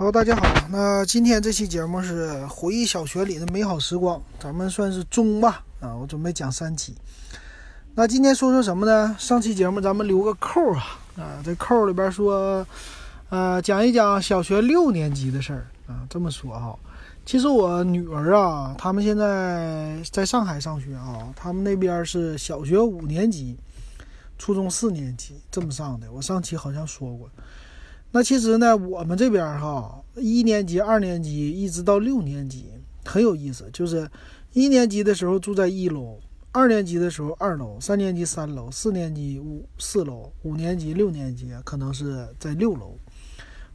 [0.00, 0.42] 好，大家好。
[0.70, 5.62] 那今天这期节目是回忆小学里的美好时光，咱们算是中吧。
[5.78, 6.94] 啊，我准备讲三期。
[7.94, 9.14] 那今天说说什么呢？
[9.18, 12.66] 上期节目咱们留个扣啊，啊，这扣里边说，
[13.28, 16.00] 呃，讲一讲小学六年级的事儿啊。
[16.08, 16.78] 这么说哈，
[17.26, 23.54] 其实我女儿啊，他们现在在上海上学啊，他们那边是小学五年级，
[24.38, 26.10] 初中四年级这么上的。
[26.10, 27.28] 我上期好像说过。
[28.12, 32.66] 那其实呢，我们这边哈，一年级、二年级一直到六年级
[33.04, 34.10] 很有意思，就是
[34.52, 36.18] 一年级的时候住在一楼，
[36.50, 42.96] 二年级的时候二楼，三年级三楼，四年级五四楼，五年级、六年级可能是在六楼，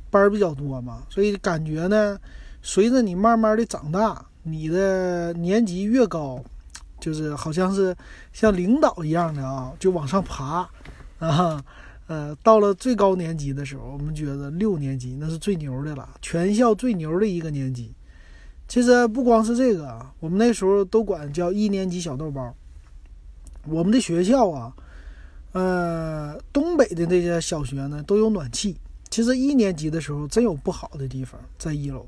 [0.09, 2.19] 班儿比较多嘛，所以感觉呢，
[2.61, 6.43] 随着你慢慢的长大，你的年级越高，
[6.99, 7.95] 就是好像是
[8.33, 10.69] 像领导一样的啊，就往上爬
[11.19, 11.63] 啊。
[12.07, 17.93] 呃，到了最高年级的时候，我们觉得六年级那是最牛的了，全校最牛的一个年级。
[18.67, 22.55] 其实不光是这个，我们那时候都管叫一年级小豆包。
[23.67, 24.75] 我们的学校啊，
[25.53, 28.75] 呃，东北的那些小学呢都有暖气。
[29.09, 32.05] 其实一年级的时候真有不好的地方，在一楼。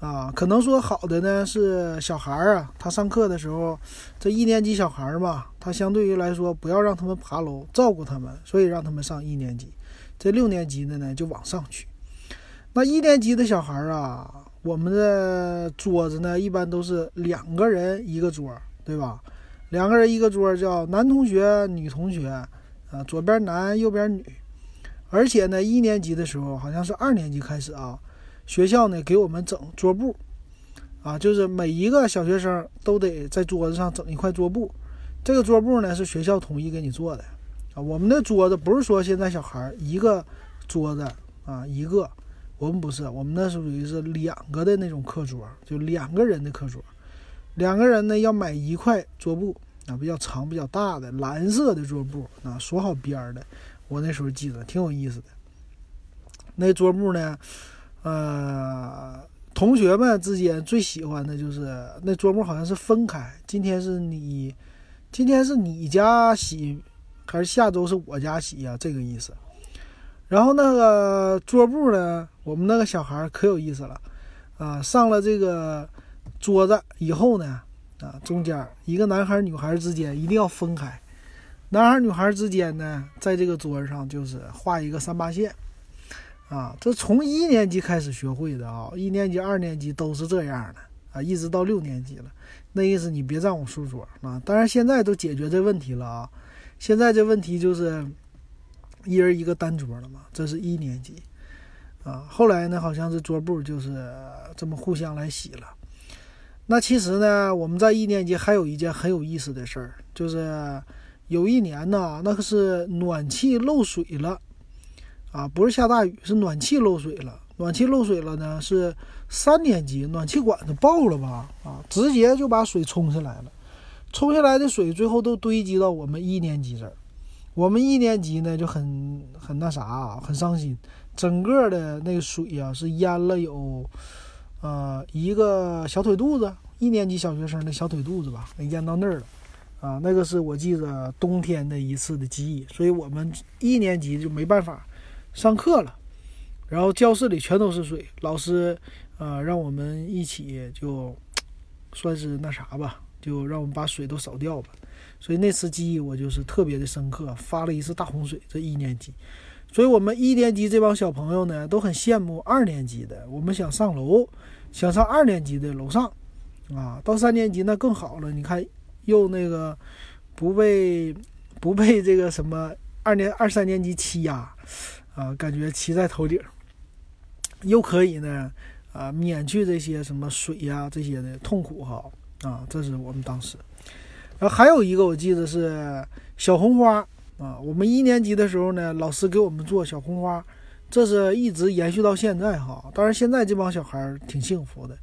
[0.00, 3.76] 啊，可能说好的呢是小孩儿啊，他上课的时候，
[4.20, 9.72] 这一年级小孩儿嘛，他相对于来说不要让他们爬楼，照顾他们，所以让他们上一年级。
[10.16, 11.88] 这六年级的呢就往上去。
[12.74, 14.32] 那一年级的小孩儿啊，
[14.62, 19.20] 我们的桌子呢一般都是两个人一个桌，对吧？
[19.70, 24.24] 两个人一个桌叫男同学、女同学，啊，左边男，右边女。
[25.10, 27.98] 而且呢，一年级的时候好像是二年级开始啊。
[28.48, 30.16] 学校呢给我们整桌布，
[31.02, 34.74] 啊，就是每一个小学生都得在桌子上整一块桌布。
[35.22, 37.22] 这个桌布呢是学校统一给你做的，
[37.74, 40.24] 啊，我们的桌子不是说现在小孩一个
[40.66, 41.06] 桌子
[41.44, 42.10] 啊一个，
[42.56, 46.82] 我们不是，我们那属于是两个的那种课桌，就两个人的课桌，
[47.56, 49.54] 两个人呢要买一块桌布
[49.88, 53.44] 啊，比较长比较大的蓝色的桌布啊，锁好边儿的，
[53.88, 55.26] 我那时候记得挺有意思的。
[56.56, 57.38] 那桌布呢？
[58.08, 59.20] 呃，
[59.52, 63.30] 同学们之间最喜欢的就是那桌布，好像是分开。
[63.46, 64.54] 今天是你，
[65.12, 66.80] 今天是你家洗，
[67.26, 68.76] 还是下周是我家洗呀？
[68.80, 69.34] 这个意思。
[70.26, 74.00] 然后那个桌布呢，我们那个小孩可有意思了
[74.56, 74.80] 啊！
[74.80, 75.86] 上了这个
[76.40, 77.60] 桌子以后呢，
[78.00, 80.98] 啊，中间一个男孩女孩之间一定要分开，
[81.68, 85.54] 男孩女孩之间呢，在这个桌子上就是画一个三八线。
[86.48, 90.80] 啊，这从一年级开始学会的啊，一年级、二年级都是这样的
[91.12, 92.24] 啊，一直到六年级了。
[92.72, 94.40] 那意思你别占我书桌啊。
[94.44, 96.30] 当然现在都解决这问题了啊，
[96.78, 98.06] 现在这问题就是
[99.04, 100.20] 一人一个单桌了嘛。
[100.32, 101.22] 这是一年级
[102.02, 104.10] 啊，后来呢，好像是桌布就是
[104.56, 105.66] 这么互相来洗了。
[106.64, 110.82] 那其实呢，我们在一年级还有一件很有意思的事儿，就是
[111.26, 114.40] 有一年呢，那个是暖气漏水了。
[115.32, 117.38] 啊，不是下大雨，是暖气漏水了。
[117.56, 118.94] 暖气漏水了呢，是
[119.28, 121.50] 三年级暖气管子爆了吧？
[121.64, 123.52] 啊，直接就把水冲下来了。
[124.12, 126.92] 冲下来的水最后都堆积到我们一年级这儿。
[127.54, 130.78] 我们一年级呢就很很那啥，很伤心。
[131.16, 133.84] 整个的那个水呀是淹了有，
[134.62, 139.22] 呃，一个小腿肚子，一年级小学生的小腿肚子吧，淹到那儿了。
[139.80, 144.86] 啊，那个是我记得冬天的一次的记忆，所以我们一年级就没办法。
[145.38, 145.96] 上课了，
[146.66, 148.04] 然后教室里全都是水。
[148.22, 148.76] 老师，
[149.18, 151.14] 呃，让我们一起就
[151.92, 154.70] 算是那啥吧，就让我们把水都扫掉吧。
[155.20, 158.42] 所以那次记忆我就是特别的深刻，发了一次大洪水。
[158.48, 159.14] 这一年级，
[159.70, 163.24] 所以我们一年级这帮小朋友呢都很羡慕二年级的。
[163.30, 164.28] 我们想上楼，
[164.72, 166.12] 想上二年级的楼上，
[166.74, 168.32] 啊，到三年级那更好了。
[168.32, 168.66] 你看，
[169.04, 169.78] 又那个
[170.34, 171.14] 不被
[171.60, 172.72] 不被这个什么
[173.04, 174.34] 二年二三年级欺压。
[174.34, 174.56] 啊，
[175.18, 176.40] 啊感觉骑在头顶，
[177.62, 178.52] 又可以呢，
[178.92, 182.04] 啊，免去这些什么水呀这些的痛苦哈，
[182.48, 183.56] 啊，这是我们当时。
[184.38, 186.06] 然后还有一个我记得是
[186.36, 187.04] 小红花
[187.36, 190.44] 啊，我们一年级的时候呢，老师给我们做小红花，
[190.88, 192.88] 这是一直延续到现在哈。
[192.94, 194.96] 当然现在这帮小孩挺幸福的，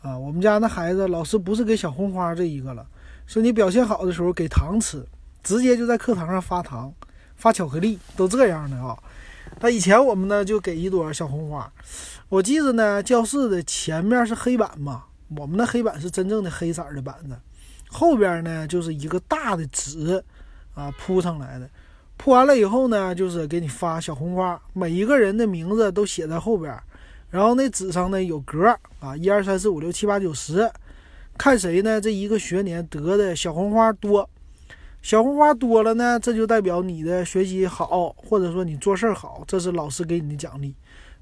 [0.00, 2.86] 啊，我们家那孩子老师不是给小红花这一个了，
[3.26, 5.04] 是你表现好的时候给糖吃，
[5.42, 6.90] 直接就在课堂上发糖、
[7.36, 8.98] 发巧克力，都这样的啊。
[9.62, 11.72] 那以前我们呢就给一朵小红花，
[12.28, 15.04] 我记得呢教室的前面是黑板嘛，
[15.36, 17.36] 我们的黑板是真正的黑色的板子，
[17.88, 20.20] 后边呢就是一个大的纸
[20.74, 21.70] 啊铺上来的，
[22.16, 26.76] 铺完了以后呢就是给你发小红花，每一个人的名字都写在后边，
[27.30, 28.66] 然后那纸上呢有格
[28.98, 30.68] 啊，一二三四五六七八九十，
[31.38, 34.28] 看谁呢这一个学年得的小红花多，
[35.02, 40.74] 小红花多了呢，这就代表你的学习好，或者说你做事儿好，这是老师给你的奖励。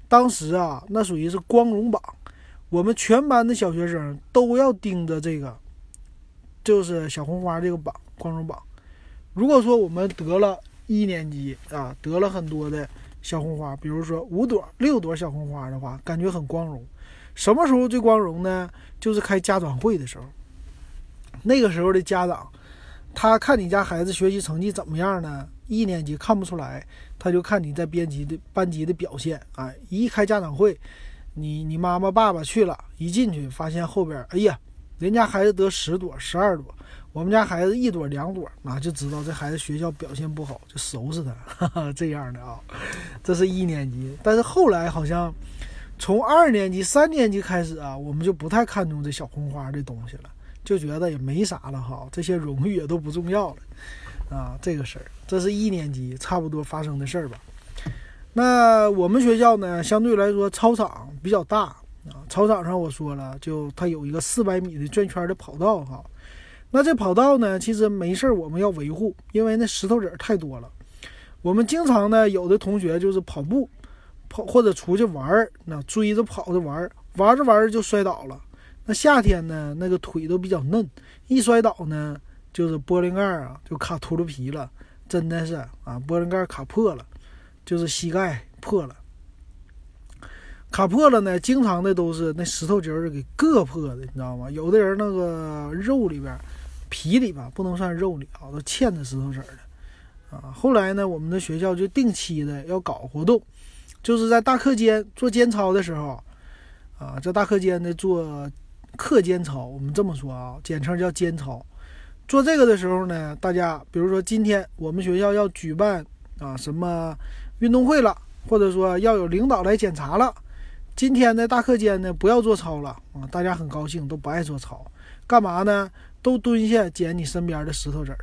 [0.07, 2.01] 当时啊，那属于是光荣榜，
[2.69, 5.57] 我们全班的小学生都要盯着这个，
[6.63, 8.61] 就是小红花这个榜，光荣榜。
[9.33, 12.87] 如果说我们得了一年级啊，得了很多的。
[13.23, 16.83] 小红花，比如说五朵、六朵小红花的话，感觉很光荣。
[17.35, 18.67] 什么时候最光荣呢？
[18.99, 20.23] 就是开家长会的时候。
[21.43, 22.51] 那个时候的家长，
[23.13, 25.47] 他看你家孩子学习成绩怎么样呢？
[25.67, 26.85] 一年级看不出来，
[27.17, 29.39] 他就看你在编辑的班级的表现。
[29.55, 30.77] 哎，一开家长会，
[31.33, 34.59] 你你妈妈爸爸去了，一进去发现后边，哎呀，
[34.99, 36.65] 人家孩子得十朵、十二朵。
[37.13, 42.57] 我们家孩子一朵两朵，那就知道这孩子学校表现不好，就收拾他，哈哈，这样的啊。
[43.21, 45.33] 这是一年级，但是后来好像
[45.99, 50.29] 从二年级、三年级开始啊，我们就不太看重这小红花这东西了，
[50.63, 54.57] 就觉得也没啥了哈，这些荣誉也都不重要了啊。
[54.61, 57.37] 这个事儿，这是一年级差不多发生的事儿吧。
[58.33, 61.63] 那我们学校呢，相对来说操场比较大
[62.09, 66.03] 啊，操场上我说了，就它有一个四百米的转圈的跑道哈。
[66.69, 70.69] 那这跑道呢，其实没事儿，我们要维护，因为那石头子儿太多了。
[71.41, 73.69] 我们经常呢，有的同学就是跑步，
[74.29, 78.39] 跑或者出去玩儿，那追着跑着玩儿，玩着玩着就摔倒了。
[78.85, 80.89] 那夏天呢，那个腿都比较嫩，
[81.27, 82.19] 一摔倒呢，
[82.53, 84.69] 就是玻璃盖啊就卡秃噜皮了，
[85.07, 87.05] 真的是啊，玻璃盖卡破了，
[87.65, 88.95] 就是膝盖破了。
[90.71, 94.49] 卡破了呢，经常的都是那石头节儿给硌破的，你知道吗？
[94.51, 96.37] 有的人那个肉里边。
[96.93, 100.51] 皮里吧不能算肉里啊，都嵌着石头子儿的啊。
[100.51, 103.41] 后来呢，我们的学校就定期的要搞活动，
[104.03, 106.21] 就是在大课间做间操的时候
[106.99, 108.51] 啊，在大课间的做
[109.01, 111.65] 课间操，我们这么说啊，简称叫间操。
[112.27, 116.05] 做这个的时候呢，大家比如说今天我们学校要举办
[116.37, 117.17] 啊什么
[117.57, 118.15] 运动会了，
[118.47, 120.31] 或者说要有领导来检查了，
[120.95, 124.85] 今天的大课间呢不要做操了啊，大家很高兴，都不爱做操，
[125.25, 125.89] 干嘛呢？
[126.21, 128.19] 都蹲下捡你身边的石头子儿，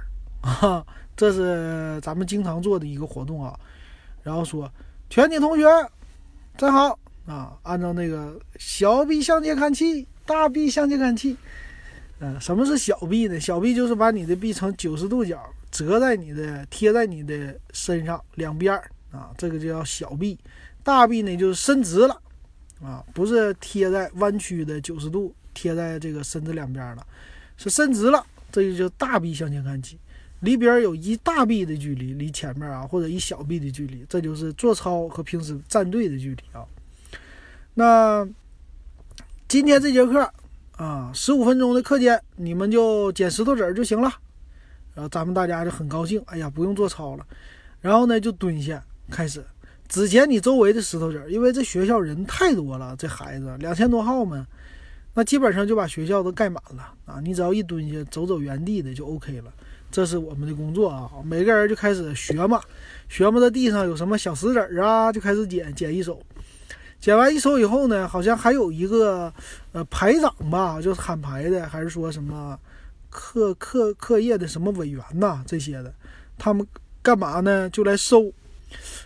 [0.49, 0.87] 啊，
[1.17, 3.59] 这是咱们经常做的一个活动啊。
[4.23, 4.71] 然后说，
[5.11, 5.65] 全体同学
[6.57, 6.97] 站好
[7.27, 11.35] 啊，按照那个小臂向前看齐，大臂向前看齐。
[12.21, 13.41] 嗯，什么是小臂呢？
[13.41, 20.39] 小臂就是把你的臂呈九十度角折在你的贴在你的身上两边儿啊，这个就叫小臂。
[20.83, 22.21] 大臂呢就是伸直了
[22.83, 27.07] 啊，不是贴在弯曲的九十度贴在这个身子两边了。
[27.57, 29.99] 是伸直了，这就叫大臂向前看齐，
[30.41, 36.65] 离边儿有一大臂的距离，离前面啊或者一小臂的距离，这就是做操和平时站队的距离啊。
[37.75, 38.29] 那
[39.49, 40.31] 今天这节课
[40.77, 44.13] 啊，十五分钟的课间，你们就捡石头子儿就行了。
[44.95, 47.27] 然后咱们大家就很高兴，哎呀，不用做操了。
[47.81, 49.43] 然后呢，就蹲下开始，
[49.89, 54.47] 只捡你周围的石头子儿，因为这学校人太多了，这孩子两千多号嘛。
[55.15, 57.19] 那基本上就把学校都盖满了啊！
[57.25, 59.51] 你只要一蹲下，走走原地的就 OK 了。
[59.91, 61.11] 这是我们的工作啊！
[61.25, 62.61] 每个人就开始学嘛，
[63.09, 66.23] 学嘛，在地上有什么小石子儿啊，就开始捡，捡一手。
[67.01, 69.33] 捡完一手以后呢，好像还有一个
[69.73, 72.59] 呃排长吧，就是喊牌的，还是说什么
[73.11, 75.95] 课课课业的什么委员呐这些的，
[76.37, 76.67] 他们
[77.03, 77.69] 干嘛呢？
[77.71, 78.33] 就来收，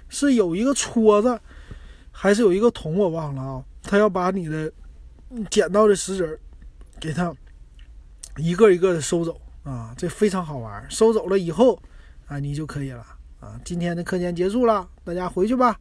[0.09, 1.41] 是有一个戳子，
[2.11, 3.65] 还是有一个桶，我忘了啊。
[3.83, 4.73] 他要把你的。
[5.51, 6.39] 捡到的石子儿，
[7.01, 7.35] 给他
[8.37, 10.87] 一个一个的收走啊，这非常好玩。
[10.91, 11.83] 收走了以后
[12.27, 13.03] 啊，你就可以了
[13.41, 13.59] 啊。
[13.65, 15.81] 今天的课间结束了，大家回去吧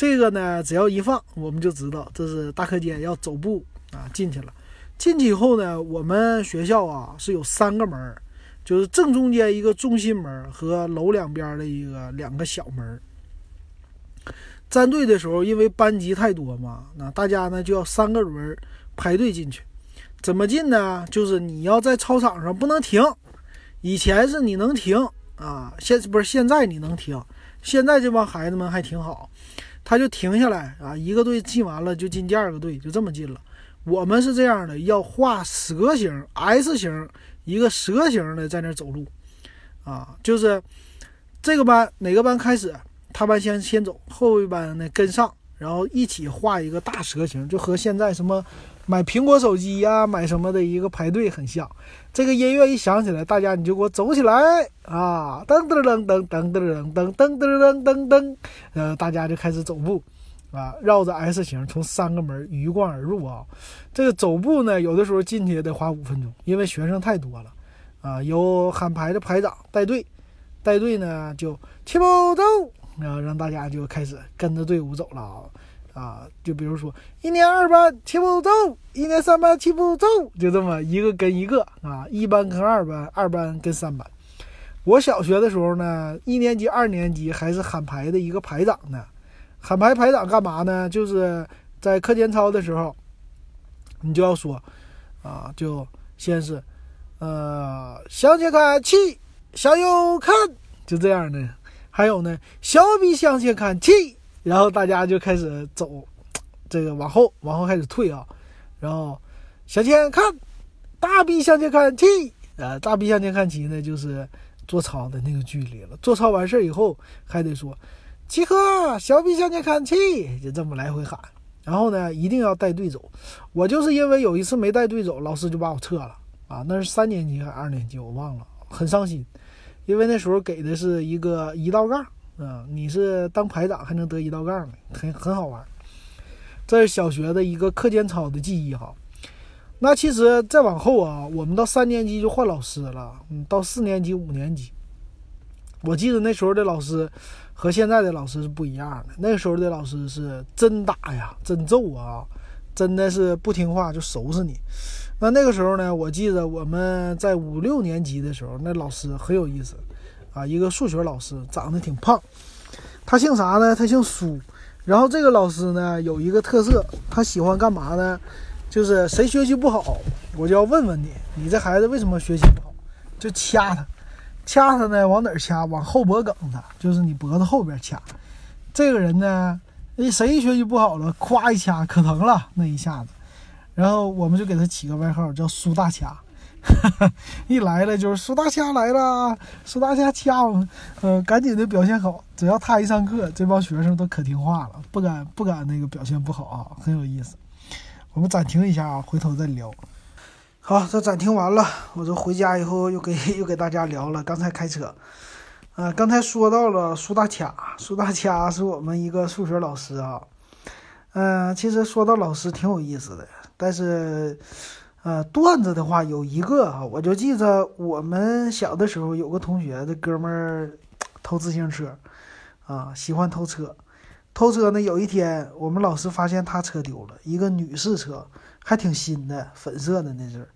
[0.00, 4.50] 这个呢，只要一放，我们就知道这是大课间要走步啊进去了。
[4.96, 8.16] 进去以后呢，我们学校啊是有三个门，
[8.64, 12.98] 就是正中间一个中心门和楼两边的一个两个小门。
[14.70, 18.56] 站队的时候，因为班级太多嘛，那大家呢就要三个轮
[18.96, 19.62] 排队进去。
[20.22, 21.04] 怎么进呢？
[21.10, 23.04] 就是你要在操场上不能停。
[23.82, 24.96] 以前是你能停
[25.36, 27.22] 啊，现不是现在你能停。
[27.62, 29.28] 现在这帮孩子们还挺好，
[29.90, 33.40] 他就停下来啊，一个队进完了就进第二个队，就这么进了。
[33.82, 37.08] 我们是这样的，要画蛇形 S 型，
[37.44, 39.04] 一个蛇形的在那走路，
[39.82, 40.62] 啊，就是
[41.42, 42.72] 这个班哪个班开始，
[43.12, 48.46] 他班先先走，后一班呢跟上，然后一起画一个大蛇形，就和现在什么
[48.86, 51.68] 买苹果手机呀、买什么的一个排队很像。
[52.12, 54.34] 这个音乐一响起来，大家你就给我走起来
[54.82, 55.44] 啊！
[55.46, 58.36] 噔噔噔噔噔噔噔噔噔噔噔噔，
[58.74, 60.02] 呃，大家就开始走步。
[60.50, 63.44] 啊，绕着 S 型从三个门鱼贯而入啊！
[63.94, 67.52] 这个走步呢，有的时候进去也得花五分钟，因为学生太多了。
[68.00, 70.04] 啊，有喊排的排长带队，
[70.60, 72.42] 带队呢就齐步走，
[72.98, 75.46] 然后让大家就开始跟着队伍走了啊！
[75.94, 78.50] 啊，就比如说一年二班齐步走，
[78.92, 80.06] 一年三班齐步走，
[80.38, 84.08] 就这么一个跟一个啊，一班跟二班，二班跟三班。
[84.84, 89.04] 我小学的时候呢，一年级、二年级还是喊排的一个排长呢。
[89.58, 90.88] 喊排排长干嘛呢？
[90.88, 91.46] 就是
[91.82, 92.96] 在课间操的时候，
[94.00, 94.54] 你就要说，
[95.22, 96.62] 啊，就先是，
[97.18, 98.96] 呃，向前看齐，
[99.52, 100.34] 向右看，
[100.86, 101.46] 就这样的。
[101.90, 106.02] 还有呢，小臂向前看齐，然后大家就开始走，
[106.68, 108.26] 这个往后往后开始退啊，
[108.78, 109.20] 然后
[109.66, 110.34] 向前看，
[110.98, 112.06] 大臂向前看齐，
[112.56, 114.28] 呃，大臂向前看齐呢，就是
[114.66, 115.96] 做操的那个距离了。
[116.00, 117.76] 做操完事儿以后，还得说。
[118.28, 119.96] 集合，小臂向前看齐，
[120.40, 121.18] 就这么来回喊。
[121.64, 123.10] 然后呢，一定要带队走。
[123.52, 126.16] 我就是因为有一次没带队走，老师就把我撤了
[126.46, 126.64] 啊。
[126.66, 129.26] 那是三年级还是二年级，我忘了，很伤心。
[129.86, 132.06] 因为那时候给的是一个一道杠
[132.44, 135.64] 啊，你是当排长还能得一道杠呢，很很好玩。
[136.66, 138.94] 这是小学的一个课间操的记忆哈。
[139.78, 144.72] 那其实再往后啊，我们到三年级就换老师了，嗯，到四年级、五年级，
[145.82, 147.10] 我记得那时候的老师。
[147.52, 149.12] 和现在的老师是不一样的。
[149.18, 152.24] 那时候的老师是真打呀，真揍啊，
[152.74, 154.54] 真的是不听话就收拾你。
[155.20, 159.76] 那那个时候呢，我记得我们在五六年级的时候，那老师很有意思
[160.32, 162.20] 啊，一个数学老师，长得挺胖。
[163.04, 163.74] 他姓啥呢？
[163.74, 164.40] 他姓苏。
[164.84, 168.18] 然后这个老师呢，有一个特色，他喜欢干嘛呢？
[168.68, 169.98] 就是谁学习不好，
[170.36, 172.72] 我就要问问你，你这孩子为什么学习不好？
[173.18, 173.84] 就掐他。
[174.46, 175.06] 掐他呢？
[175.06, 175.64] 往哪儿掐？
[175.64, 178.00] 往后脖梗子，就是你脖子后边掐。
[178.72, 179.60] 这个人呢，
[179.96, 183.10] 谁学习不好了，咵一掐，可疼了那一下子。
[183.74, 186.16] 然后我们就给他起个外号，叫苏大掐。
[187.48, 190.66] 一来了就是苏大掐来了，苏大掐掐我，
[191.00, 192.22] 呃，赶紧的表现好。
[192.36, 197.36] 只要他一上课，这帮学生都可听话了，不敢不敢那个表现不好啊，很有意思。
[198.12, 199.70] 我们暂停一下啊，回头再聊。
[200.60, 201.64] 好，这暂停完了，
[201.94, 204.22] 我这回家以后又给 又给大家聊了。
[204.22, 204.94] 刚才开车，
[205.76, 210.20] 呃，刚才说到了苏大掐，苏大掐是我们一个数学老师啊。
[211.12, 213.26] 嗯，其实说到老师挺有意思的，
[213.56, 214.38] 但是，
[215.02, 220.78] 呃，段子的话有一个啊，我就记着我们小的时候有个同学，这哥们儿
[221.22, 221.96] 偷自行车，
[222.66, 223.74] 啊，喜欢偷车，
[224.34, 228.26] 偷车呢，有一天我们老师发现他车丢了，一个女士车，
[228.62, 230.46] 还挺新的，粉色的那是。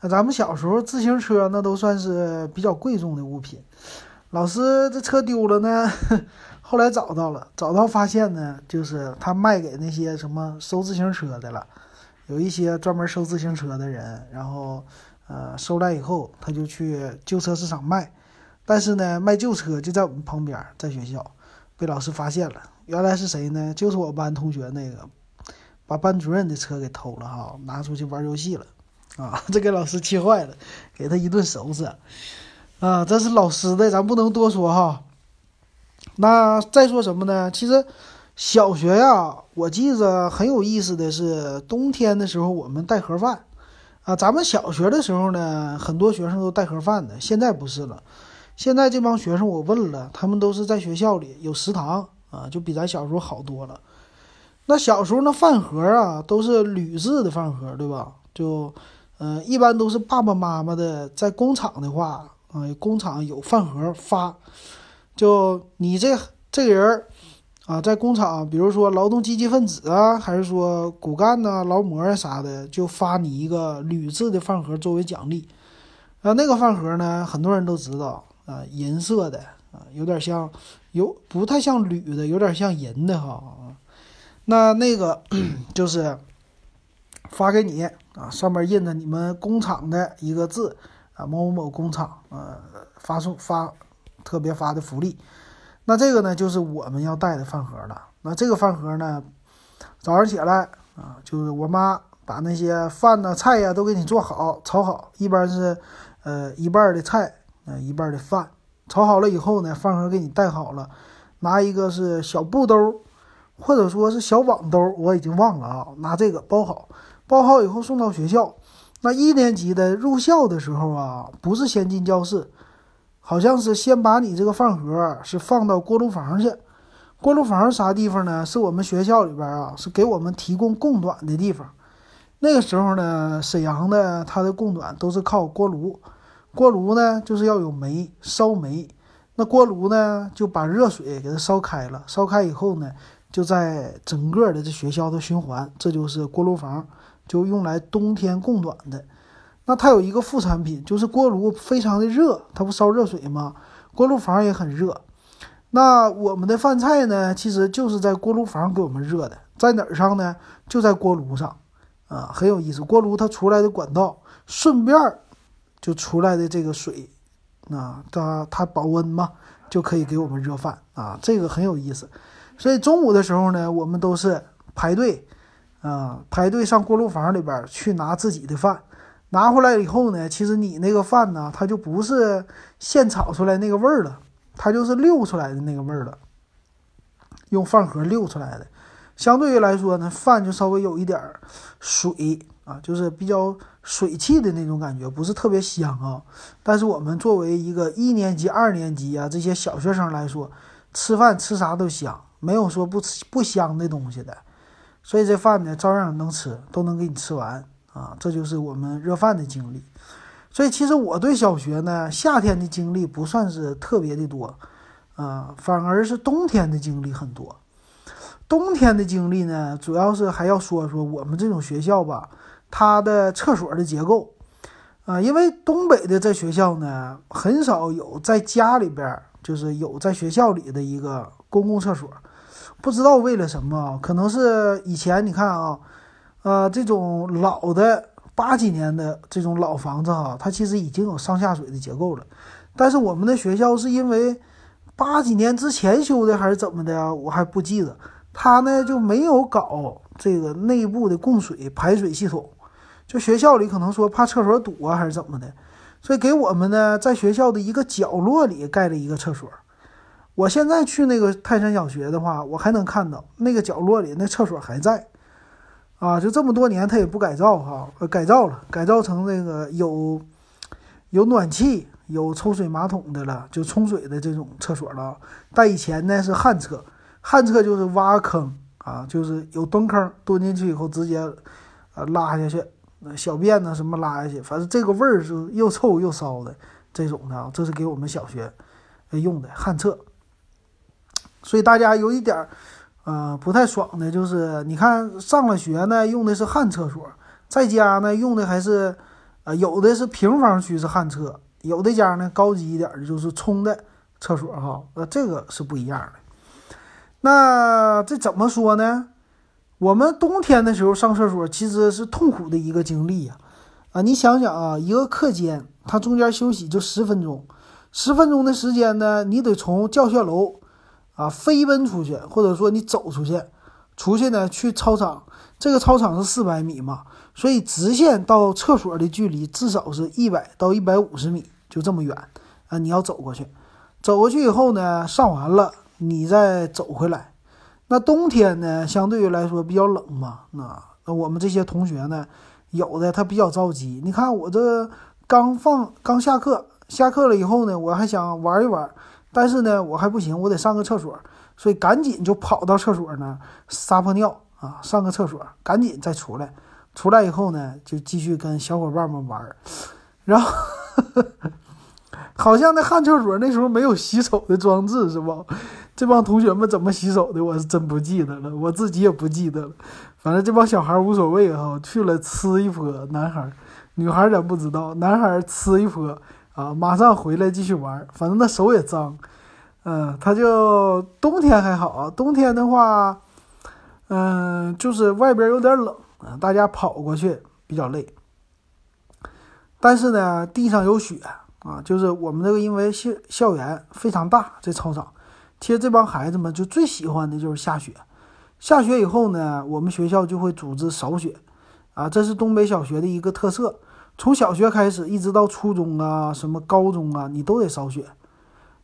[0.00, 3.62] 那咱们小时候自行车那都算是比较贵重的物品，
[4.30, 5.88] 老师这车丢了呢，
[6.60, 11.66] 后来找到了，找到发现呢，就是他卖给那些什么收自行车的了，
[12.26, 14.84] 有一些专门收自行车的人，然后
[15.26, 18.12] 呃收来以后，他就去旧车市场卖，
[18.64, 21.30] 但是呢卖旧车就在我们旁边，在学校
[21.76, 23.74] 被老师发现了，原来是谁呢？
[23.74, 25.08] 就是我班同学那个
[25.86, 28.66] 把班主任的车给偷了哈，拿出去玩游戏了。
[29.18, 30.54] 啊， 这给老师气坏了，
[30.94, 31.84] 给他一顿收拾。
[32.80, 35.04] 啊，这是老师的，咱不能多说哈。
[36.16, 37.50] 那再说什么呢？
[37.50, 37.84] 其实
[38.44, 43.44] 小学呀，我记着很有意思的是，冬天的时候我们带盒饭。
[44.02, 48.02] 啊，咱们小学的时候呢，很多学生都带盒饭的，现在不是了。
[48.56, 53.78] 现在这帮学生我问了，他们都是在学校里有食堂啊，就比咱小时候好多了。
[54.66, 58.10] 那小时候那饭盒啊，都是铝制的饭盒，对吧？
[58.34, 58.74] 就。
[59.20, 64.34] 嗯，一般都是爸爸妈妈的，在工厂的话，啊，工厂有饭盒发，
[65.14, 66.18] 就你这
[66.50, 67.04] 这个人
[67.66, 75.48] 啊，在工厂，比如说劳动积极分子啊，还是说骨干呐、劳模啊啥的，就发你一个铝制的饭盒作为奖励。
[76.22, 79.38] 啊，那个饭盒呢，很多人都知道啊，银色的
[79.72, 80.50] 啊，有点像，
[80.90, 83.42] 有不太像铝的，有点像银的哈。
[84.46, 85.22] 那那个
[85.72, 86.18] 就是
[87.30, 87.88] 发给你。
[88.14, 90.76] 啊，上面印着你们工厂的一个字，
[91.14, 92.58] 啊，某某某工厂，呃，
[92.98, 93.72] 发送发
[94.22, 95.16] 特别发的福利。
[95.84, 98.00] 那这个呢，就是我们要带的饭盒了。
[98.22, 99.22] 那这个饭盒呢，
[99.98, 105.10] 早上起来啊，就是我妈把那些饭呐、菜呀都给你做好，炒好。
[105.18, 105.76] 一般是，
[106.22, 107.34] 呃，一半的菜，
[107.66, 108.48] 呃，一半的饭。
[108.88, 110.88] 炒好了以后呢，饭盒给你带好了，
[111.40, 113.00] 拿一个是小布兜，
[113.58, 115.88] 或者说是小网兜，我已经忘了啊。
[115.98, 116.88] 拿这个包好，
[117.26, 118.54] 包好以后送到学校。
[119.00, 122.48] 那一年级的入校的时候啊，不是先进教室，
[123.24, 126.52] 好像是先把你这个饭盒是放到锅炉房去。
[127.20, 128.44] 锅炉房啥地方呢？
[128.44, 131.70] 是我们学校里边啊，是给我们提供供暖的地方。
[132.40, 136.00] 那个时候呢，沈阳的它的供暖都是靠锅炉。
[136.52, 138.88] 锅炉呢，就是要有煤烧煤。
[139.36, 142.02] 那锅炉呢，就把热水给它烧开了。
[142.08, 142.90] 烧开以后呢，
[143.30, 146.84] 就在整个的这学校的循环，这就是锅炉房，
[147.28, 149.04] 就用来冬天供暖的。
[149.64, 153.54] 那它有一个副产品，就是锅炉非常的热，它不烧热水吗？
[153.94, 155.02] 锅炉房也很热。
[155.70, 160.36] 那我们的饭菜呢，其实就是在锅炉房给我们热的，在哪儿上呢？
[160.68, 161.56] 就在锅炉上，
[162.08, 162.82] 啊，很有意思。
[162.82, 164.96] 锅炉它出来的管道，顺便
[165.80, 167.08] 就出来的这个水，
[167.70, 169.30] 啊，它它保温嘛，
[169.70, 172.08] 就可以给我们热饭啊，这个很有意思。
[172.58, 175.26] 所以中午的时候呢，我们都是排队，
[175.80, 178.82] 啊，排队上锅炉房里边去拿自己的饭，
[179.32, 182.46] 拿回来以后呢，其实你那个饭呢，它就不是
[182.78, 184.20] 现炒出来那个味儿了。
[184.54, 186.18] 它就是溜出来的那个味儿了，
[187.48, 188.66] 用饭盒溜出来的，
[189.16, 191.18] 相对于来说呢，饭就稍微有一点
[191.80, 196.20] 水啊，就是比较水汽的那种感觉，不是特别香啊。
[196.62, 200.50] 但是我们作为一个一年级、二年级啊这些小学生来说，
[200.92, 204.36] 吃饭吃啥都香，没有说不吃不香的东西的，
[205.02, 208.16] 所以这饭呢照样能吃，都能给你吃完啊。
[208.18, 209.84] 这就是我们热饭的经历。
[210.50, 214.54] 所以其实我对小学呢，夏天的经历不算是特别的多，
[215.16, 217.56] 啊，反而是冬天的经历很多。
[218.48, 222.28] 冬天的经历呢，主要是还要说说我们这种学校吧，
[222.70, 224.30] 它的厕所的结构，
[225.06, 232.10] 啊，因为东北的这学校呢，很少有在家里边，就是有在学校里的一个公共厕所，
[232.82, 235.78] 不知道为了什么，可能是以前你看啊，
[236.42, 238.08] 呃，这种老的。
[238.34, 242.24] 八几年的这种老房子哈，它其实已经有上下水的结构了，
[242.74, 244.40] 但是我们的学校是因为
[244.96, 247.94] 八几年之前修的还是怎么的，我还不记得。
[248.32, 252.48] 它呢就没有搞这个内部的供水排水系统，
[253.06, 255.52] 就学校里可能说怕厕所堵啊还是怎么的，
[256.00, 259.46] 所以给我们呢在学校的一个角落里盖了一个厕所。
[260.34, 265.06] 我现在去那个泰山小学的话，我还能看到那个角落里那厕所还在。
[266.02, 270.20] 啊，就这么多年，它也不改造哈，改造了，改造成那个有
[271.10, 275.16] 有暖气、有抽水马桶的了，就冲水的这种厕所了。
[275.54, 276.84] 但以前呢是旱厕，
[277.20, 281.18] 旱厕就是挖坑啊，就是有蹲坑，蹲进去以后直接
[281.94, 282.60] 呃拉下去，
[283.16, 286.52] 小便呢什么拉下去，反正这个味儿是又臭又骚的
[286.92, 287.48] 这种的。
[287.54, 288.52] 这是给我们小学
[289.10, 289.96] 用的旱厕，
[291.44, 292.48] 所以大家有一点儿。
[293.04, 297.02] 呃，不太爽的就是，你看上了学呢，用的是旱厕所，
[297.48, 298.94] 在家呢用的还是，
[299.42, 303.76] 呃，有的是平房区是旱厕，有的家呢高级一点的就是冲的
[304.20, 306.12] 厕所哈，呃，这个是不一样的。
[307.22, 309.08] 那这怎么说呢？
[309.78, 313.36] 我们冬天的时候上厕所其实是痛苦的一个经历呀，
[313.90, 317.44] 啊，你想想啊，一个课间它中间休息就十分钟，
[317.90, 320.61] 十分钟的时间呢，你得从教学楼。
[321.14, 323.40] 啊，飞奔出去，或者说你走出去，
[323.96, 325.22] 出去呢去操场，
[325.58, 327.02] 这个操场是四百米嘛，
[327.34, 332.16] 所以直线到厕所的距离至少是一百到一百五十米，就这么远
[332.68, 332.78] 啊！
[332.78, 333.46] 你要走过去，
[334.02, 337.32] 走过去以后呢，上完了你再走回来。
[337.88, 342.26] 那冬天呢，相对于来说比较冷嘛，那我们这些同学呢，
[342.70, 344.00] 有的他比较着急。
[344.02, 344.88] 你看我这
[345.26, 348.90] 刚放刚下课，下课了以后呢，我还想玩一玩。
[349.32, 351.18] 但是呢，我还不行，我得上个厕所，
[351.56, 356.52] 所以赶紧就跑到厕所呢撒泡尿啊，上个厕所，赶紧再出来。
[356.94, 359.40] 出来以后呢，就继续跟小伙伴们玩。
[360.24, 360.52] 然后
[362.36, 365.38] 好像那旱厕所那时候没有洗手的装置是吧？
[365.96, 369.72] 这帮同学们怎么洗手的，我是真不记得了，我自己也不记得了。
[370.18, 373.50] 反正这帮小孩无所谓哈，去了呲一泼，男孩、
[373.94, 376.16] 女孩咱不知道，男孩呲一泼。
[376.54, 379.16] 啊，马上回来继续玩，反正那手也脏，
[379.84, 383.20] 嗯，他就冬天还好，冬天的话，
[384.08, 385.96] 嗯，就是外边有点冷，
[386.38, 388.14] 大家跑过去比较累。
[389.80, 391.18] 但是呢，地上有雪
[391.60, 395.08] 啊，就是我们这个因为校校园非常大，这操场，
[395.58, 397.94] 其实这帮孩子们就最喜欢的就是下雪。
[398.58, 401.34] 下雪以后呢，我们学校就会组织扫雪，
[401.94, 403.80] 啊，这是东北小学的一个特色。
[404.18, 408.06] 从小学开始，一直到初中啊，什么高中啊，你都得扫雪。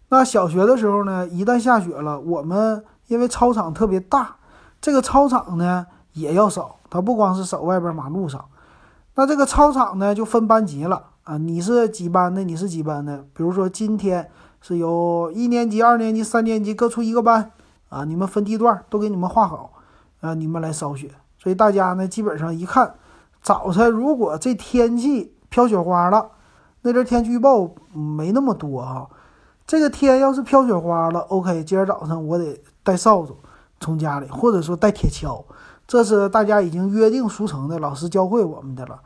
[0.08, 4.36] 那小学的时候呢，一旦下雪了，我们因为操场特别大，
[4.80, 6.76] 这个操场呢也要扫。
[6.90, 8.42] 它不光是扫外边马路上，
[9.14, 11.36] 那这个操场呢就分班级了啊。
[11.36, 12.42] 你是几班的？
[12.42, 13.18] 你是几班的？
[13.34, 14.30] 比如说今天
[14.62, 17.50] 是有一年级、二年级、三年级各出一个班
[17.90, 19.72] 啊，你们分地段都给你们画好
[20.22, 21.10] 啊，你们来扫雪。
[21.38, 22.94] 所以大家呢，基本上一看，
[23.42, 26.30] 早晨如果这天气飘雪花了，
[26.82, 29.08] 那阵天气预报没那么多哈。
[29.66, 33.36] 这个天要是飘雪花了，OK，今儿早上我得带扫帚
[33.80, 35.44] 从家里，或者说带铁锹，
[35.86, 38.98] 这是大家已经约定俗成的，老师教会我们的了。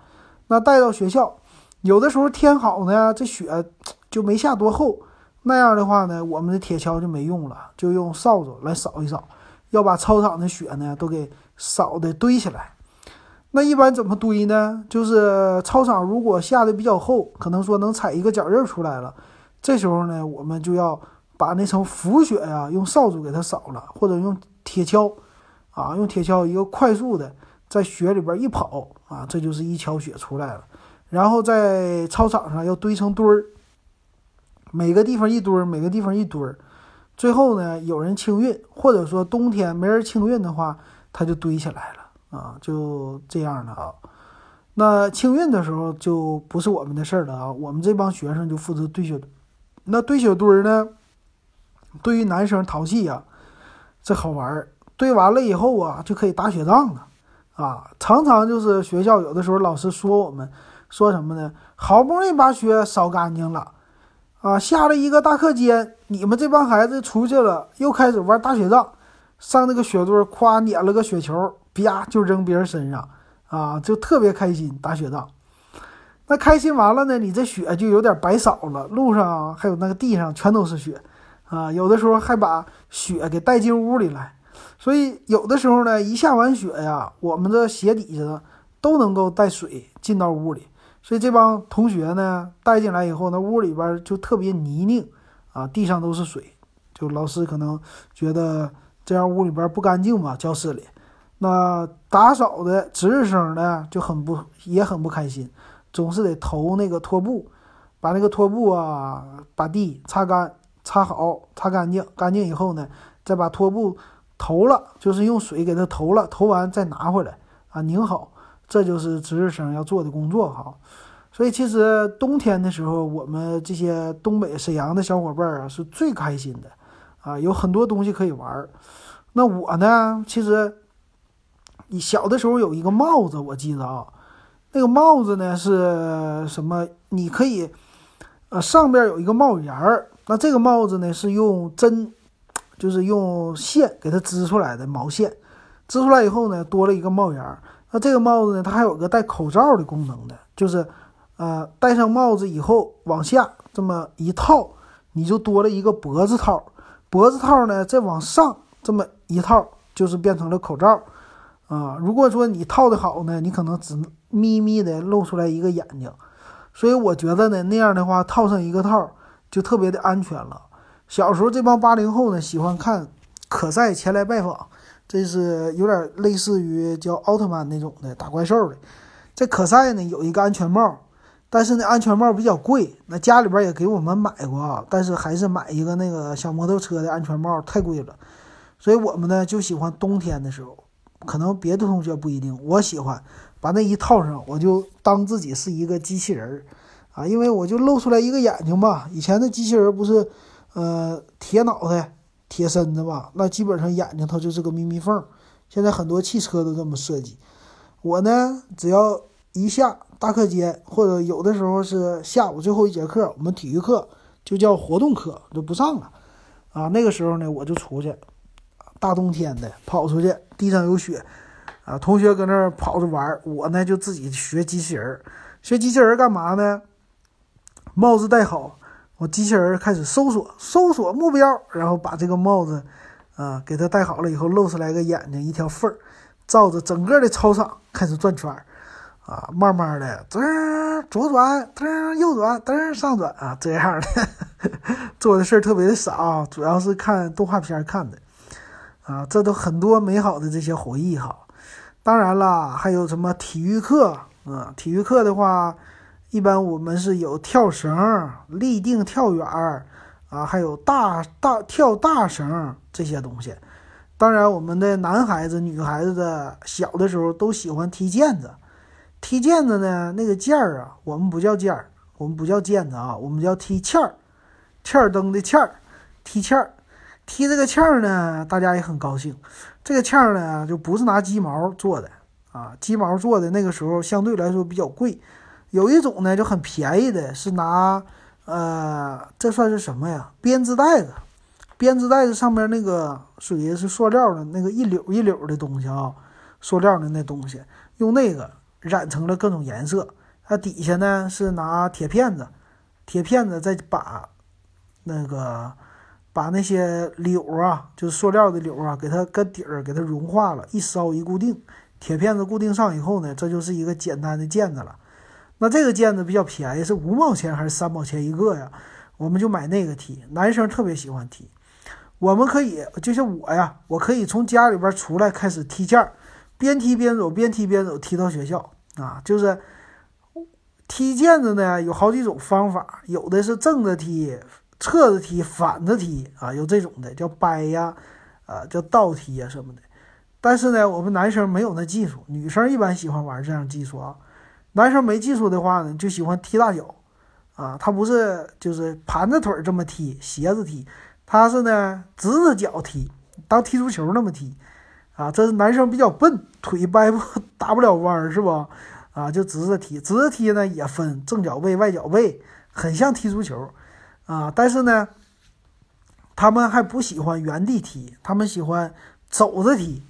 [0.46, 1.36] 那带到学校，
[1.80, 3.64] 有的时候天好呢，这雪
[4.10, 5.00] 就没下多厚，
[5.42, 9.24] 那样的话呢，我们的铁锹就没用了，就用扫帚来扫一扫，
[9.70, 12.74] 要把操场的雪呢都给扫的堆起来。
[13.54, 14.82] 那一般怎么堆呢？
[14.88, 19.14] 就是操场如果下的比较厚，可能说能踩一个脚印出来了。
[19.60, 20.98] 这时候呢，我们就要
[21.36, 24.34] 把那层浮雪呀，用扫帚给它扫了，或者用
[24.64, 25.12] 铁锹，
[25.70, 27.30] 啊，用铁锹一个快速的
[27.68, 30.64] 在雪里边一跑，啊，这就是一锹雪出来了。
[31.10, 33.44] 然后在操场上要堆成堆儿，
[34.70, 36.58] 每个地方一堆儿，每个地方一堆儿。
[37.18, 40.78] 最后呢，有人清运，或者说冬天没人清运的话，
[41.12, 42.01] 它就堆起来了，
[42.32, 43.94] 啊，就这样的啊。
[44.74, 49.20] 那清运的时候就不是我们的事儿了啊，我们这帮学生就负责堆雪。
[49.84, 50.88] 那堆雪堆呢？
[52.02, 53.22] 对于男生淘气呀，
[54.02, 54.68] 这好玩儿。
[54.96, 57.06] 堆完了以后啊，就可以打雪仗了
[57.56, 57.90] 啊！
[57.98, 60.48] 常常就是学校有的时候老师说我们
[60.88, 61.52] 说什么呢？
[61.74, 63.72] 好不容易把雪扫干净了
[64.40, 68.92] 啊，下了一个大课间，你们这帮孩子出去了，又开始玩打雪仗，
[69.38, 73.08] 上那个雪堆儿，夸撵了个雪球，啪就扔别人身上
[73.48, 75.28] 啊，就特别开心打雪仗。
[76.28, 80.98] 那开心完了呢，你这雪就有点白扫了，路上还有那个地上全都是雪，
[81.48, 84.34] 啊，有的时候还把雪给带进屋里来，
[84.78, 88.42] 所以有的时候呢，一下完雪呀，我们这鞋底下
[88.80, 90.68] 都能够带水进到屋里，
[91.02, 95.06] 所以这帮同学呢带进来以后，那屋里边就特别泥泞，
[95.52, 96.54] 啊，地上都是水，
[96.94, 97.78] 就老师可能
[98.14, 98.70] 觉得
[99.04, 100.82] 这样屋里边不干净嘛，教室里，
[101.42, 105.50] 那打扫的值日生呢就很不也很不开心。
[105.92, 107.50] 总是得投那个拖布，
[107.98, 109.24] 把那个拖布啊，
[109.56, 112.06] 把地擦干、擦好、擦干净。
[112.16, 112.86] 干净以后呢，
[113.24, 113.96] 再把拖布
[114.38, 117.36] 投了，就是用水给它投了，投完再拿回来
[117.70, 118.30] 啊，拧好。
[118.68, 120.72] 这就是值日生要做的工作哈。
[121.32, 126.70] 所以其实冬天的时候，我们这些东北沈阳的小伙伴啊，是最开心的
[127.20, 128.68] 啊，有很多东西可以玩。
[129.32, 130.78] 那我呢，其实
[131.92, 134.06] 你小的时候有一个帽子，我记得啊。
[134.72, 136.88] 那个帽子呢是什么？
[137.10, 137.70] 你可以，
[138.48, 140.08] 呃，上边有一个帽檐儿。
[140.26, 142.10] 那这个帽子呢是用针，
[142.78, 145.30] 就是用线给它织出来的毛线，
[145.86, 147.62] 织出来以后呢多了一个帽檐儿。
[147.90, 150.86] 那这个帽子呢，它还有个戴口罩的功能的，就是，
[151.36, 154.70] 呃，戴上帽子以后往下这么一套，
[155.12, 156.64] 你就多了一个脖子套。
[157.10, 160.98] 脖子套呢再往上这么一套，就是变成了口罩。
[161.72, 166.12] 啊，如果说你套的好呢，你可能只眯眯的露出来一个眼睛，
[166.74, 169.10] 所以我觉得呢，那样的话套上一个套
[169.50, 170.60] 就特别的安全了。
[171.08, 173.08] 小时候这帮八零后呢喜欢看
[173.48, 174.66] 可赛前来拜访，
[175.08, 178.76] 这是有点类似于叫奥特曼那种的打怪兽的。
[179.34, 180.98] 这可赛呢有一个安全帽，
[181.48, 188.14] 但是呢安全帽比较贵，那家里边也给我们买过啊，但是还是买一个那个小摩托车的安全帽太贵了，
[188.78, 190.76] 所以我们呢就喜欢冬天的时候。
[191.26, 193.22] 可能别的同学不一定，我喜欢
[193.60, 196.64] 把那一套上，我就当自己是一个机器人儿
[197.12, 199.08] 啊，因为我就露出来一个眼睛吧。
[199.12, 200.28] 以前的机器人不是，
[200.74, 202.16] 呃，铁脑袋、
[202.48, 205.24] 铁身子嘛，那基本上眼睛它就是个眯眯缝。
[205.68, 207.38] 现在很多汽车都这么设计。
[208.02, 209.20] 我呢，只要
[209.52, 214.08] 一下大课间，或者有的时候是下午最后一节课，我们体育课
[214.44, 216.10] 就叫活动课，就不上了
[216.72, 216.88] 啊。
[216.88, 218.14] 那个时候呢，我就出去。
[219.02, 221.20] 大冬天的跑出去，地上有雪，
[221.84, 225.20] 啊，同学搁那儿跑着玩我呢就自己学机器人
[225.60, 226.82] 学机器人干嘛呢？
[227.94, 228.78] 帽子戴好，
[229.16, 232.80] 我机器人开始搜索，搜索目标，然后把这个帽子，
[233.34, 235.98] 啊，给它戴好了以后，露出来个眼睛，一条缝儿，
[236.46, 238.64] 照着整个的操场开始转圈儿，
[239.26, 244.28] 啊，慢慢的，噔左转，噔右转，噔上转啊，这样的
[245.18, 248.16] 做的事儿特别的少，主要是看动画片看的。
[249.04, 251.36] 啊，这都很多美好的这些回忆哈。
[252.02, 254.72] 当然啦，还有什么体育课啊？
[254.76, 255.76] 体育课的话，
[256.30, 259.46] 一般我们是有跳绳、立定跳远
[260.28, 263.54] 啊，还有大大跳大绳这些东西。
[264.16, 268.50] 当然，我们的男孩子、女孩子的小的时候都喜欢踢毽子。
[269.20, 271.86] 踢毽子呢，那个毽儿啊，我们不叫毽儿，
[272.18, 274.14] 我们不叫毽子啊，我们叫踢毽儿，
[274.82, 275.76] 欠儿灯的欠儿，
[276.24, 276.72] 踢毽儿。
[277.24, 279.34] 踢这个毽儿呢，大家也很高兴。
[279.84, 282.10] 这个毽儿呢，就不是拿鸡毛做的
[282.52, 285.20] 啊，鸡毛做的那个时候相对来说比较贵。
[285.70, 288.02] 有一种呢就很便宜的，是拿
[288.44, 290.30] 呃，这算是什么呀？
[290.40, 291.14] 编织袋子，
[291.78, 296.12] 编织袋子上面那个属于是塑料的那个一绺一绺的东西啊，
[296.60, 297.62] 塑料的那东西，
[297.98, 300.08] 用那个染成了各种颜色。
[300.44, 302.48] 它底下呢是拿铁片子，
[303.06, 304.28] 铁片子再把
[305.04, 305.72] 那个。
[306.32, 311.62] 把那些柳啊，就是塑料的柳啊，给它搁底儿给它融化了，一烧一固定，
[312.00, 314.96] 铁片子固定上以后呢，这就是一个简单的毽子了。
[315.58, 318.72] 那这个毽子比较便宜，是五毛钱还是三毛钱一个呀？
[319.18, 321.48] 我们就买那个踢，男生特别喜欢踢。
[322.18, 326.14] 我们可以就像我呀，我可以从家里边出来开始踢毽儿，
[326.56, 329.20] 边踢边走，边踢边走，踢到学校啊。
[329.24, 329.60] 就是
[330.88, 334.38] 踢毽子呢，有好几种方法，有的是正着踢。
[334.82, 337.94] 侧着踢，反着踢啊，有这种的叫掰呀，
[338.46, 339.80] 啊叫倒踢呀什么的。
[340.40, 344.16] 但是呢，我们男生没有那技术，女生一般喜欢玩这样技术啊。
[344.72, 346.96] 男生没技术的话呢，就喜欢踢大脚
[347.54, 347.76] 啊。
[347.78, 350.84] 他不是就是盘着腿这么踢，斜着踢，
[351.24, 353.08] 他是呢直着脚踢，
[353.46, 354.56] 当踢足球那么踢
[355.14, 355.30] 啊。
[355.30, 357.20] 这是男生比较笨，腿掰不
[357.56, 358.66] 打不了弯儿是不？
[359.12, 362.42] 啊，就直着踢，直着踢呢也分正脚背、外脚背，
[362.72, 363.70] 很像踢足球。
[364.26, 365.08] 啊，但是呢，
[366.36, 368.94] 他们还不喜欢原地踢，他们喜欢
[369.28, 370.02] 走着踢，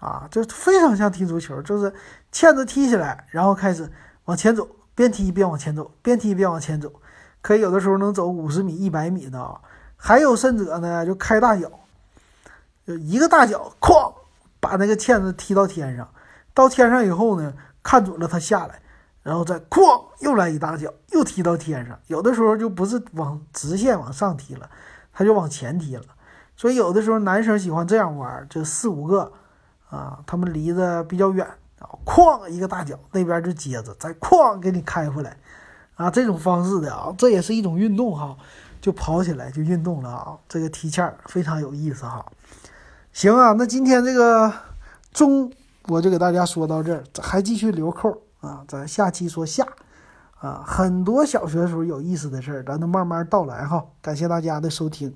[0.00, 1.92] 啊，就非常像踢足球，就是
[2.32, 3.90] 毽子踢起来，然后开始
[4.24, 6.92] 往前走，边踢边往前走，边踢边往前走，
[7.42, 9.60] 可以有的时候能走五十米、一百米的啊。
[9.96, 11.70] 还有甚者呢，就开大脚，
[12.86, 14.12] 就一个大脚，哐，
[14.60, 16.08] 把那个毽子踢到天上，
[16.54, 17.52] 到天上以后呢，
[17.82, 18.80] 看准了他下来。
[19.22, 21.98] 然后再哐又来一大脚，又踢到天上。
[22.06, 24.70] 有的时候就不是往直线往上踢了，
[25.12, 26.04] 他就往前踢了。
[26.56, 29.32] 所以有的时候男生喜欢这样玩，就四五个
[29.90, 31.46] 啊，他们离得比较远，
[32.04, 35.36] 哐一个大脚，那边就接着，再哐给你开回来
[35.96, 36.10] 啊。
[36.10, 38.36] 这种方式的啊，这也是一种运动哈，
[38.80, 40.38] 就跑起来就运动了啊。
[40.48, 42.24] 这个踢毽非常有意思哈。
[43.12, 44.52] 行啊，那今天这个
[45.12, 45.52] 中
[45.86, 48.22] 我就给大家说到这儿，还继续留扣。
[48.40, 49.66] 啊，咱下期说下，
[50.40, 53.84] 啊，很多小学时候有意思的事儿，咱都慢慢道来哈。
[54.00, 55.12] 感谢大家的收听。